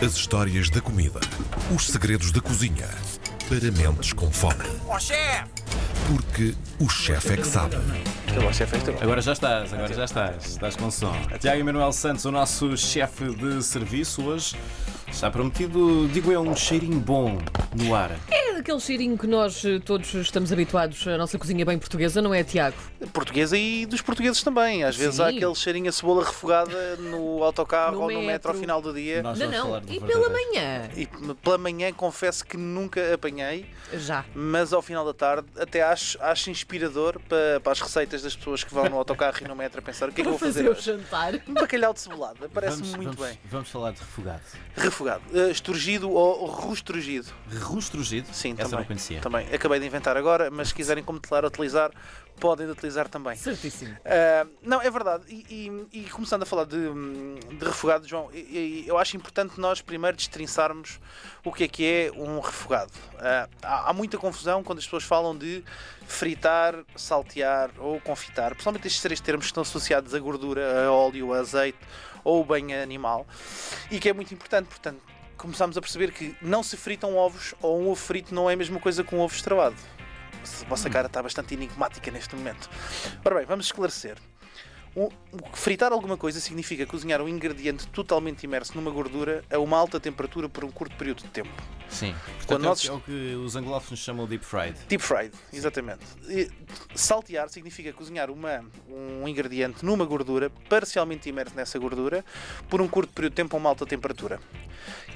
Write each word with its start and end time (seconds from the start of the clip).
As 0.00 0.14
histórias 0.14 0.70
da 0.70 0.80
comida. 0.80 1.18
Os 1.74 1.88
segredos 1.88 2.30
da 2.30 2.40
cozinha. 2.40 2.86
Para 3.48 3.72
mentes 3.72 4.12
com 4.12 4.30
fome. 4.30 4.64
Ó 4.86 4.96
chefe! 4.96 5.50
Porque 6.06 6.54
o 6.78 6.88
chefe 6.88 7.32
é 7.32 7.36
que 7.36 7.46
sabe. 7.46 7.76
Chefe 8.52 8.76
é. 8.76 9.02
Agora 9.02 9.20
já 9.20 9.32
estás, 9.32 9.72
agora 9.72 9.92
já 9.92 10.04
estás. 10.04 10.46
Estás 10.46 10.76
com 10.76 10.88
som. 10.88 11.12
Tiago 11.40 11.60
Emanuel 11.60 11.92
Santos, 11.92 12.24
o 12.24 12.30
nosso 12.30 12.76
chefe 12.76 13.34
de 13.34 13.60
serviço 13.60 14.22
hoje, 14.22 14.54
está 15.10 15.32
prometido, 15.32 16.08
digo 16.12 16.30
eu, 16.30 16.42
um 16.42 16.54
cheirinho 16.54 17.00
bom 17.00 17.36
no 17.74 17.92
ar. 17.92 18.12
Aquele 18.58 18.80
cheirinho 18.80 19.16
que 19.16 19.26
nós 19.26 19.64
eh, 19.64 19.78
todos 19.78 20.12
estamos 20.14 20.52
habituados 20.52 21.06
à 21.06 21.16
nossa 21.16 21.38
cozinha 21.38 21.64
bem 21.64 21.78
portuguesa, 21.78 22.20
não 22.20 22.34
é, 22.34 22.42
Tiago? 22.42 22.76
Portuguesa 23.12 23.56
e 23.56 23.86
dos 23.86 24.02
portugueses 24.02 24.42
também. 24.42 24.82
Às 24.82 24.96
vezes 24.96 25.16
Sim. 25.16 25.22
há 25.22 25.28
aquele 25.28 25.54
cheirinho 25.54 25.88
a 25.88 25.92
cebola 25.92 26.24
refogada 26.24 26.96
no 26.96 27.44
autocarro 27.44 27.94
No 27.96 28.02
ou 28.02 28.10
no 28.10 28.16
metro 28.18 28.26
metro. 28.32 28.50
ao 28.50 28.56
final 28.56 28.82
do 28.82 28.92
dia. 28.92 29.22
Nós 29.22 29.38
não, 29.38 29.48
não. 29.50 29.82
E 29.88 30.00
pela 30.00 30.28
manhã? 30.28 30.88
E 30.96 31.06
pela 31.36 31.56
manhã 31.56 31.92
confesso 31.92 32.44
que 32.44 32.56
nunca 32.56 33.14
apanhei, 33.14 33.66
Já. 33.94 34.24
mas 34.34 34.72
ao 34.72 34.82
final 34.82 35.04
da 35.04 35.14
tarde 35.14 35.46
até 35.56 35.82
acho, 35.82 36.18
acho 36.20 36.50
inspirador 36.50 37.20
para, 37.28 37.60
para 37.60 37.72
as 37.72 37.80
receitas 37.80 38.22
das 38.22 38.34
pessoas 38.34 38.64
que 38.64 38.74
vão 38.74 38.88
no 38.88 38.96
autocarro 38.98 39.36
e 39.40 39.46
no 39.46 39.54
metro 39.54 39.78
a 39.78 39.82
pensar 39.82 40.08
o 40.08 40.12
que 40.12 40.20
é 40.20 40.24
que 40.24 40.30
vou 40.30 40.38
fazer 40.38 40.64
fazer 40.64 40.68
o 40.68 40.72
hoje. 40.72 40.82
jantar. 40.82 41.34
Um 41.46 41.54
bacalhau 41.54 41.94
de 41.94 42.00
cebolada, 42.00 42.48
parece-me 42.52 42.88
muito 42.96 43.16
vamos, 43.16 43.20
bem. 43.30 43.38
vamos 43.44 43.68
falar 43.68 43.92
de 43.92 44.00
refogado. 44.00 44.42
Refogado, 44.76 45.22
eh, 45.32 45.50
esturgido 45.50 46.10
ou 46.10 46.46
rustrugido. 46.46 47.28
Rustrugido? 47.60 48.26
Sim, 48.32 48.47
Essa 48.54 48.62
também. 48.64 48.78
não 48.78 48.84
conhecia. 48.86 49.20
Também. 49.20 49.54
Acabei 49.54 49.80
de 49.80 49.86
inventar 49.86 50.16
agora, 50.16 50.50
mas 50.50 50.68
se 50.68 50.74
quiserem 50.74 51.02
como 51.04 51.18
telar 51.20 51.44
ou 51.44 51.48
utilizar, 51.48 51.90
podem 52.40 52.68
utilizar 52.70 53.08
também. 53.08 53.36
Certíssimo. 53.36 53.92
Uh, 53.94 54.48
não, 54.62 54.80
é 54.80 54.90
verdade. 54.90 55.24
E, 55.28 55.88
e- 55.92 56.00
e 56.00 56.10
começando 56.10 56.42
a 56.44 56.46
falar 56.46 56.64
de, 56.64 56.76
de 57.58 57.64
refogado, 57.64 58.06
João, 58.06 58.30
e- 58.32 58.84
e- 58.84 58.84
eu 58.86 58.96
acho 58.96 59.16
importante 59.16 59.58
nós 59.60 59.80
primeiro 59.80 60.16
destrinçarmos 60.16 61.00
o 61.44 61.52
que 61.52 61.64
é 61.64 61.68
que 61.68 61.84
é 61.84 62.12
um 62.16 62.38
refogado. 62.40 62.92
Uh, 63.14 63.48
há, 63.62 63.90
há 63.90 63.92
muita 63.92 64.16
confusão 64.18 64.62
quando 64.62 64.78
as 64.78 64.84
pessoas 64.84 65.04
falam 65.04 65.36
de 65.36 65.64
fritar, 66.06 66.74
saltear 66.96 67.70
ou 67.78 68.00
confitar, 68.00 68.50
principalmente 68.50 68.86
estes 68.86 69.02
três 69.02 69.20
termos 69.20 69.46
que 69.46 69.50
estão 69.50 69.62
associados 69.62 70.14
a 70.14 70.18
gordura, 70.18 70.86
a 70.86 70.92
óleo, 70.92 71.32
a 71.34 71.38
azeite 71.40 71.78
ou 72.24 72.44
banho 72.44 72.80
animal, 72.82 73.26
e 73.90 73.98
que 73.98 74.08
é 74.08 74.12
muito 74.12 74.32
importante, 74.34 74.66
portanto. 74.66 75.00
Começamos 75.38 75.78
a 75.78 75.80
perceber 75.80 76.10
que 76.12 76.34
não 76.42 76.62
se 76.62 76.76
fritam 76.76 77.16
ovos 77.16 77.54
ou 77.62 77.80
um 77.80 77.86
ovo 77.86 77.94
frito 77.94 78.34
não 78.34 78.50
é 78.50 78.54
a 78.54 78.56
mesma 78.56 78.78
coisa 78.80 79.04
que 79.04 79.14
um 79.14 79.20
ovo 79.20 79.34
estrelado. 79.34 79.76
A 80.64 80.68
vossa 80.68 80.90
cara 80.90 81.06
está 81.06 81.22
bastante 81.22 81.54
enigmática 81.54 82.10
neste 82.10 82.34
momento. 82.34 82.68
Ora 83.24 83.36
bem, 83.36 83.46
vamos 83.46 83.66
esclarecer. 83.66 84.16
O- 84.96 85.10
fritar 85.52 85.92
alguma 85.92 86.16
coisa 86.16 86.40
significa 86.40 86.84
cozinhar 86.86 87.22
um 87.22 87.28
ingrediente 87.28 87.86
totalmente 87.88 88.42
imerso 88.44 88.72
numa 88.74 88.90
gordura 88.90 89.44
a 89.50 89.58
uma 89.58 89.78
alta 89.78 90.00
temperatura 90.00 90.48
por 90.48 90.64
um 90.64 90.70
curto 90.72 90.96
período 90.96 91.22
de 91.22 91.28
tempo. 91.28 91.50
Sim. 91.90 92.14
Quando 92.46 92.62
Portanto, 92.62 92.62
nós- 92.64 92.84
é 92.86 92.92
o 92.92 93.00
que 93.00 93.34
os 93.34 93.56
anglófonos 93.56 93.98
chamam 94.00 94.26
deep 94.26 94.44
fried. 94.44 94.76
Deep 94.88 95.02
fried, 95.02 95.32
exatamente. 95.52 96.00
E 96.28 96.50
saltear 96.94 97.48
significa 97.48 97.92
cozinhar 97.92 98.30
uma, 98.30 98.64
um 98.88 99.26
ingrediente 99.26 99.84
numa 99.84 100.04
gordura, 100.04 100.50
parcialmente 100.68 101.28
imerso 101.28 101.54
nessa 101.56 101.78
gordura, 101.78 102.24
por 102.68 102.80
um 102.80 102.88
curto 102.88 103.12
período 103.12 103.32
de 103.32 103.36
tempo 103.36 103.56
a 103.56 103.58
uma 103.60 103.68
alta 103.70 103.86
temperatura. 103.86 104.38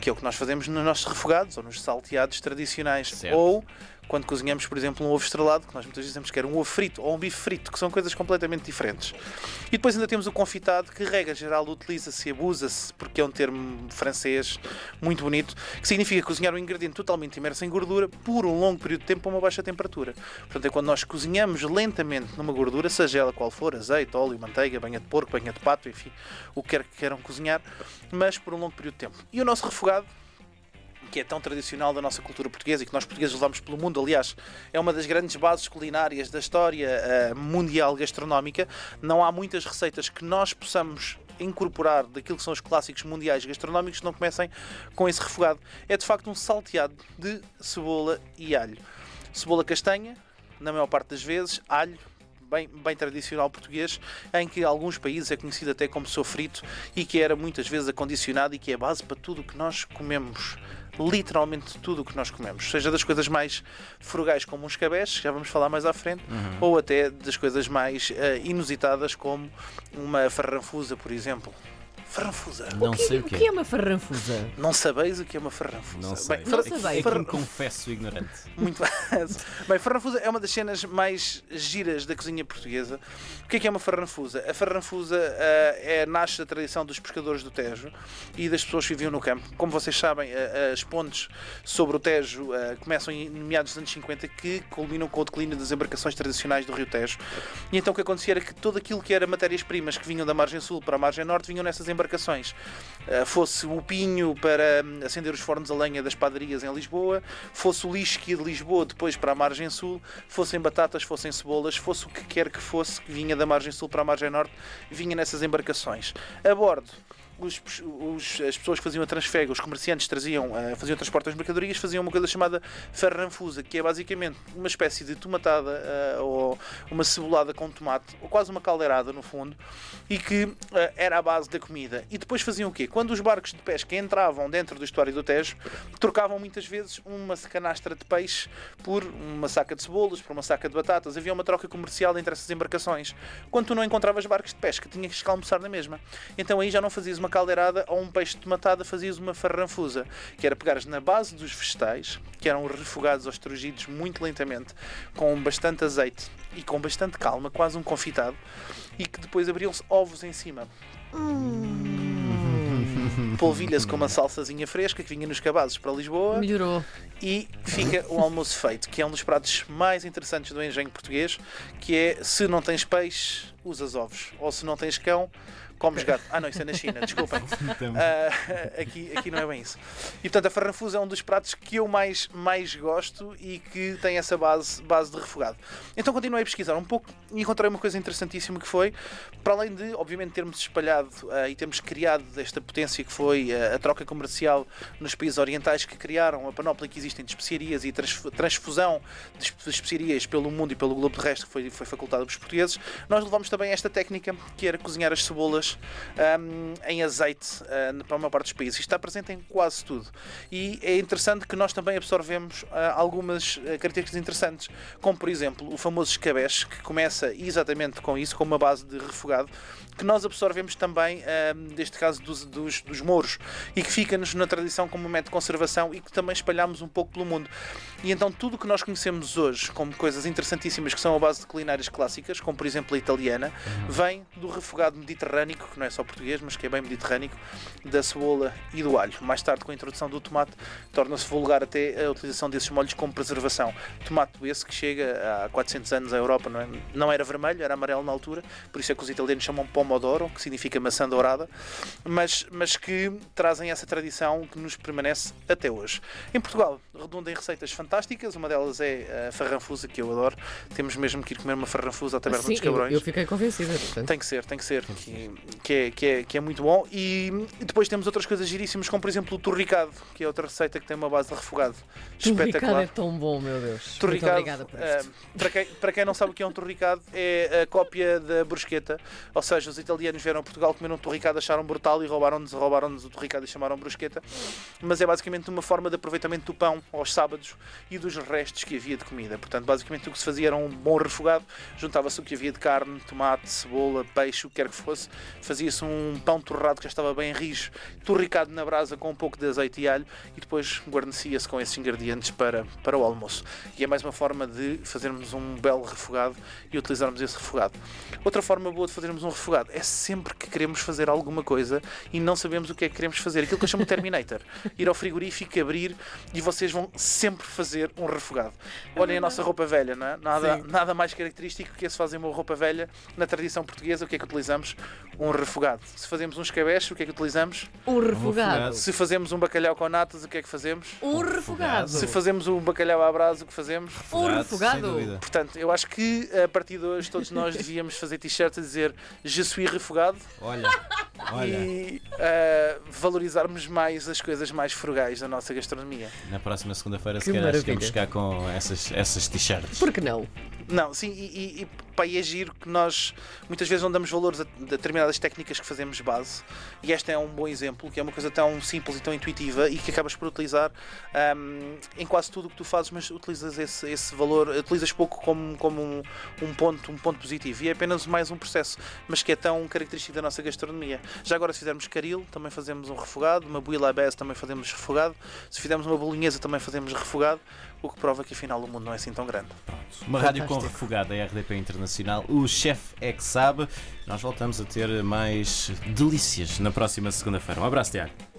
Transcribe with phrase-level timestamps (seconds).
[0.00, 3.08] Que é o que nós fazemos nos nossos refogados ou nos salteados tradicionais.
[3.08, 3.36] Certo.
[3.36, 3.64] Ou
[4.12, 6.52] quando cozinhamos, por exemplo, um ovo estrelado, que nós muitas vezes dizemos que era um
[6.52, 9.14] ovo frito ou um bife frito, que são coisas completamente diferentes.
[9.68, 13.30] E depois ainda temos o confitado, que regra geral utiliza-se e abusa-se, porque é um
[13.30, 14.60] termo francês
[15.00, 19.00] muito bonito, que significa cozinhar um ingrediente totalmente imerso em gordura por um longo período
[19.00, 20.12] de tempo a uma baixa temperatura.
[20.40, 24.78] Portanto, é quando nós cozinhamos lentamente numa gordura, seja ela qual for, azeite, óleo, manteiga,
[24.78, 26.12] banha de porco, banha de pato, enfim,
[26.54, 27.62] o que quer que queiram cozinhar,
[28.10, 29.16] mas por um longo período de tempo.
[29.32, 30.04] E o nosso refogado,
[31.12, 34.00] que é tão tradicional da nossa cultura portuguesa e que nós portugueses levamos pelo mundo,
[34.00, 34.34] aliás,
[34.72, 38.66] é uma das grandes bases culinárias da história eh, mundial gastronómica.
[39.02, 44.00] Não há muitas receitas que nós possamos incorporar daquilo que são os clássicos mundiais gastronómicos
[44.00, 44.50] que não comecem
[44.94, 45.60] com esse refogado.
[45.86, 48.78] É de facto um salteado de cebola e alho.
[49.34, 50.16] Cebola castanha,
[50.58, 51.98] na maior parte das vezes, alho,
[52.50, 54.00] bem, bem tradicional português,
[54.32, 56.62] em que alguns países é conhecido até como sofrito
[56.96, 59.84] e que era muitas vezes acondicionado e que é base para tudo o que nós
[59.84, 60.56] comemos.
[60.98, 63.62] Literalmente tudo o que nós comemos, seja das coisas mais
[63.98, 66.22] frugais como uns cabés, já vamos falar mais à frente,
[66.60, 69.50] ou até das coisas mais eh, inusitadas como
[69.94, 71.52] uma farranfusa, por exemplo.
[72.12, 72.68] Farranfusa.
[72.76, 74.50] Não sei o O que que é uma farranfusa?
[74.58, 76.06] Não sabeis o que é uma farranfusa?
[76.06, 76.36] Não sei.
[76.36, 76.98] Bem, Não farra- sei.
[76.98, 78.28] É que me confesso ignorante.
[78.56, 78.82] muito
[79.66, 83.00] Bem, farranfusa é uma das cenas mais giras da cozinha portuguesa.
[83.44, 84.44] O que é que é uma farranfusa?
[84.46, 87.90] A farranfusa ah, é, nasce da tradição dos pescadores do Tejo
[88.36, 89.42] e das pessoas que viviam no campo.
[89.56, 91.28] Como vocês sabem, ah, as pontes
[91.64, 95.56] sobre o Tejo ah, começam em meados dos anos 50 que culminam com o declínio
[95.56, 97.16] das embarcações tradicionais do Rio Tejo.
[97.72, 100.34] E então o que acontecia era que todo aquilo que era matérias-primas que vinham da
[100.34, 102.01] margem sul para a margem norte vinham nessas embarcações.
[103.02, 107.20] Uh, fosse o pinho para hum, acender os fornos a lenha das padarias em Lisboa,
[107.52, 111.32] fosse o lixo que ia de Lisboa depois para a margem sul, fossem batatas, fossem
[111.32, 114.30] cebolas, fosse o que quer que fosse que vinha da margem sul para a margem
[114.30, 114.52] norte,
[114.88, 116.14] vinha nessas embarcações.
[116.44, 116.92] A bordo,
[117.46, 121.34] os, os- as pessoas que faziam a transfega, os comerciantes traziam, uh, faziam transporte das
[121.34, 125.82] mercadorias, faziam uma coisa chamada farranfusa, que é basicamente uma espécie de tomatada
[126.18, 126.58] uh, ou
[126.90, 129.56] uma cebolada com tomate, ou quase uma caldeirada no fundo,
[130.08, 130.56] e que uh,
[130.96, 132.04] era a base da comida.
[132.10, 132.86] E depois faziam o quê?
[132.86, 135.56] Quando os barcos de pesca entravam dentro do estuário do Tejo,
[135.98, 138.48] trocavam muitas vezes uma canastra de peixe
[138.82, 141.16] por uma saca de cebolas, por uma saca de batatas.
[141.16, 143.14] Havia uma troca comercial entre essas embarcações.
[143.50, 146.00] Quando tu não encontravas barcos de pesca, tinhas que almoçar na mesma.
[146.36, 150.06] Então aí já não fazias uma caldeirada ou um peixe de tomatada, fazias uma farranfusa,
[150.36, 154.74] que era pegares na base dos vegetais, que eram refogados ou estrugidos muito lentamente,
[155.16, 158.36] com bastante azeite e com bastante calma, quase um confitado,
[158.98, 160.68] e que depois abriam-se ovos em cima.
[163.38, 166.84] Polvilha-se com uma salsazinha fresca que vinha nos cabazes para Lisboa Melhorou.
[167.20, 171.38] e fica o almoço feito, que é um dos pratos mais interessantes do engenho português,
[171.80, 175.30] que é se não tens peixe, usas ovos, ou se não tens cão,
[175.78, 176.22] Comes gato.
[176.30, 177.40] Ah, não, isso é na China, desculpem.
[177.76, 179.76] Temos- Ah, aqui, aqui não é bem isso.
[180.18, 183.98] E portanto, a farrafusa é um dos pratos que eu mais, mais gosto e que
[184.00, 185.56] tem essa base, base de refogado.
[185.96, 188.94] Então continuei a pesquisar um pouco e encontrei uma coisa interessantíssima que foi,
[189.42, 193.74] para além de, obviamente, termos espalhado ah, e termos criado esta potência que foi ah,
[193.74, 194.64] a troca comercial
[195.00, 199.00] nos países orientais que criaram a panóplia que existem de especiarias e transf- transfusão
[199.36, 202.78] de espe- especiarias pelo mundo e pelo globo terrestre que foi, foi facultada pelos portugueses,
[203.08, 205.78] nós levamos também esta técnica que era cozinhar as cebolas
[206.16, 208.80] ahm, em azeite ah, para uma parte dos países.
[208.80, 210.08] Isto está presente em quase tudo.
[210.50, 214.68] E é interessante que nós também absorvemos ah, algumas ah, características interessantes,
[215.02, 218.98] como por exemplo o famoso escabeche, que começa exatamente com isso, com uma base de
[218.98, 219.50] refogado,
[219.98, 221.22] que nós absorvemos também,
[221.76, 223.38] neste caso, dos, dos, dos mouros,
[223.76, 226.88] e que fica-nos na tradição como um método de conservação e que também espalhamos um
[226.88, 227.48] pouco pelo mundo.
[228.02, 231.40] E então tudo o que nós conhecemos hoje como coisas interessantíssimas que são a base
[231.40, 233.41] de culinárias clássicas, como por exemplo a italiana,
[233.88, 237.30] vem do refogado mediterrâneo, que não é só português, mas que é bem mediterrâneo,
[237.84, 239.12] da cebola e do alho.
[239.20, 240.52] Mais tarde, com a introdução do tomate,
[240.92, 243.74] torna-se vulgar até a utilização desses molhos como preservação.
[244.04, 246.68] Tomate esse que chega há 400 anos à Europa, não, é?
[246.94, 250.28] não era vermelho, era amarelo na altura, por isso é que os italianos chamam pomodoro,
[250.28, 251.48] que significa maçã dourada,
[252.04, 256.00] mas, mas que trazem essa tradição que nos permanece até hoje.
[256.34, 260.36] Em Portugal, redunda em receitas fantásticas, uma delas é a farranfusa, que eu adoro.
[260.74, 262.92] Temos mesmo que ir comer uma farranfusa à Taberna Sim, dos eu, Cabrões.
[262.92, 263.72] eu fiquei convencida.
[263.72, 264.06] Portanto.
[264.06, 265.30] Tem que ser, tem que ser, que,
[265.62, 266.86] que, é, que, é, que é muito bom.
[266.92, 267.30] E,
[267.60, 270.86] depois temos outras coisas giríssimas, como por exemplo o torricado, que é outra receita que
[270.86, 272.82] tem uma base de refogado O Ricardo espetacular.
[272.82, 273.86] é tão bom, meu Deus.
[273.86, 275.12] Muito Torricado, obrigada por ah, isto.
[275.36, 278.44] para, quem, para quem não sabe o que é um torricado, é a cópia da
[278.44, 279.00] brusqueta.
[279.34, 282.94] Ou seja, os italianos vieram a Portugal, comeram um torricado, acharam brutal e roubaram-nos roubaram
[282.94, 284.22] o torricado e chamaram brusqueta.
[284.80, 287.54] Mas é basicamente uma forma de aproveitamento do pão aos sábados
[287.90, 289.38] e dos restos que havia de comida.
[289.38, 291.44] Portanto, basicamente o que se fazia era um bom refogado,
[291.78, 295.08] juntava-se o que havia de carne, tomate, cebola, peixe, o que quer que fosse,
[295.40, 297.70] fazia-se um pão torrado que já estava bem rijo,
[298.04, 301.76] torricado na brasa com um pouco de azeite e alho e depois guarnecia-se com esses
[301.78, 303.44] ingredientes para, para o almoço.
[303.78, 306.36] E é mais uma forma de fazermos um belo refogado
[306.72, 307.74] e utilizarmos esse refogado.
[308.24, 311.82] Outra forma boa de fazermos um refogado é sempre que queremos fazer alguma coisa
[312.12, 313.44] e não sabemos o que é que queremos fazer.
[313.44, 314.40] Aquilo que eu chamo de Terminator.
[314.78, 315.96] Ir ao frigorífico, abrir
[316.34, 318.52] e vocês vão sempre fazer um refogado.
[318.96, 320.16] Olhem a nossa roupa velha, não é?
[320.16, 320.64] Nada, Sim.
[320.68, 324.04] nada mais característico que esse fazer uma roupa velha na tradição portuguesa.
[324.04, 324.76] O que é que utilizamos?
[325.18, 325.82] Um refogado.
[325.94, 327.68] Se fazemos um escabeche, o que é que utilizamos?
[327.86, 328.74] Um refogado.
[328.74, 330.86] Se fazemos um bacalhau com natas, o que é que fazemos?
[331.02, 331.88] Um refogado.
[331.88, 333.92] Se fazemos um bacalhau à brasa, o que fazemos?
[334.12, 335.18] Um refogado.
[335.20, 338.94] Portanto, eu acho que a partir de hoje todos nós devíamos fazer t-shirts a dizer
[339.24, 340.68] Je suis refogado Olha,
[341.32, 346.08] olha, e ah, valorizarmos mais as coisas mais frugais da nossa gastronomia.
[346.30, 349.78] na próxima segunda-feira se calhar chegamos cá com essas, essas t-shirts.
[349.78, 350.26] Por que não?
[350.68, 353.12] Não, sim, e, e, e pá, e é giro que nós
[353.48, 356.42] muitas vezes não damos valores a determinadas técnicas que fazemos base
[356.82, 359.68] e esta é um bom exemplo, que é uma coisa tão simples e tão intuitiva
[359.68, 360.70] e que acabas por utilizar
[361.12, 365.20] ahm, em quase tudo o que tu fazes, mas utilizas esse, esse valor, utilizas pouco
[365.20, 366.02] como, como um,
[366.40, 368.78] um ponto, um ponto positivo e é apenas mais um processo,
[369.08, 371.00] mas que é tão característico da nossa gastronomia.
[371.24, 375.14] Já agora se fizermos caril, também fazemos um refogado, uma bouillabaisse também fazemos refogado,
[375.50, 377.40] se fizermos uma bolinhesa também fazemos refogado,
[377.82, 379.48] o que prova que afinal o mundo não é assim tão grande.
[380.06, 382.24] Uma rádio com refogada, a RDP Internacional.
[382.28, 383.68] O chefe é que sabe.
[384.06, 387.60] Nós voltamos a ter mais delícias na próxima segunda-feira.
[387.60, 388.31] Um abraço, Tiago.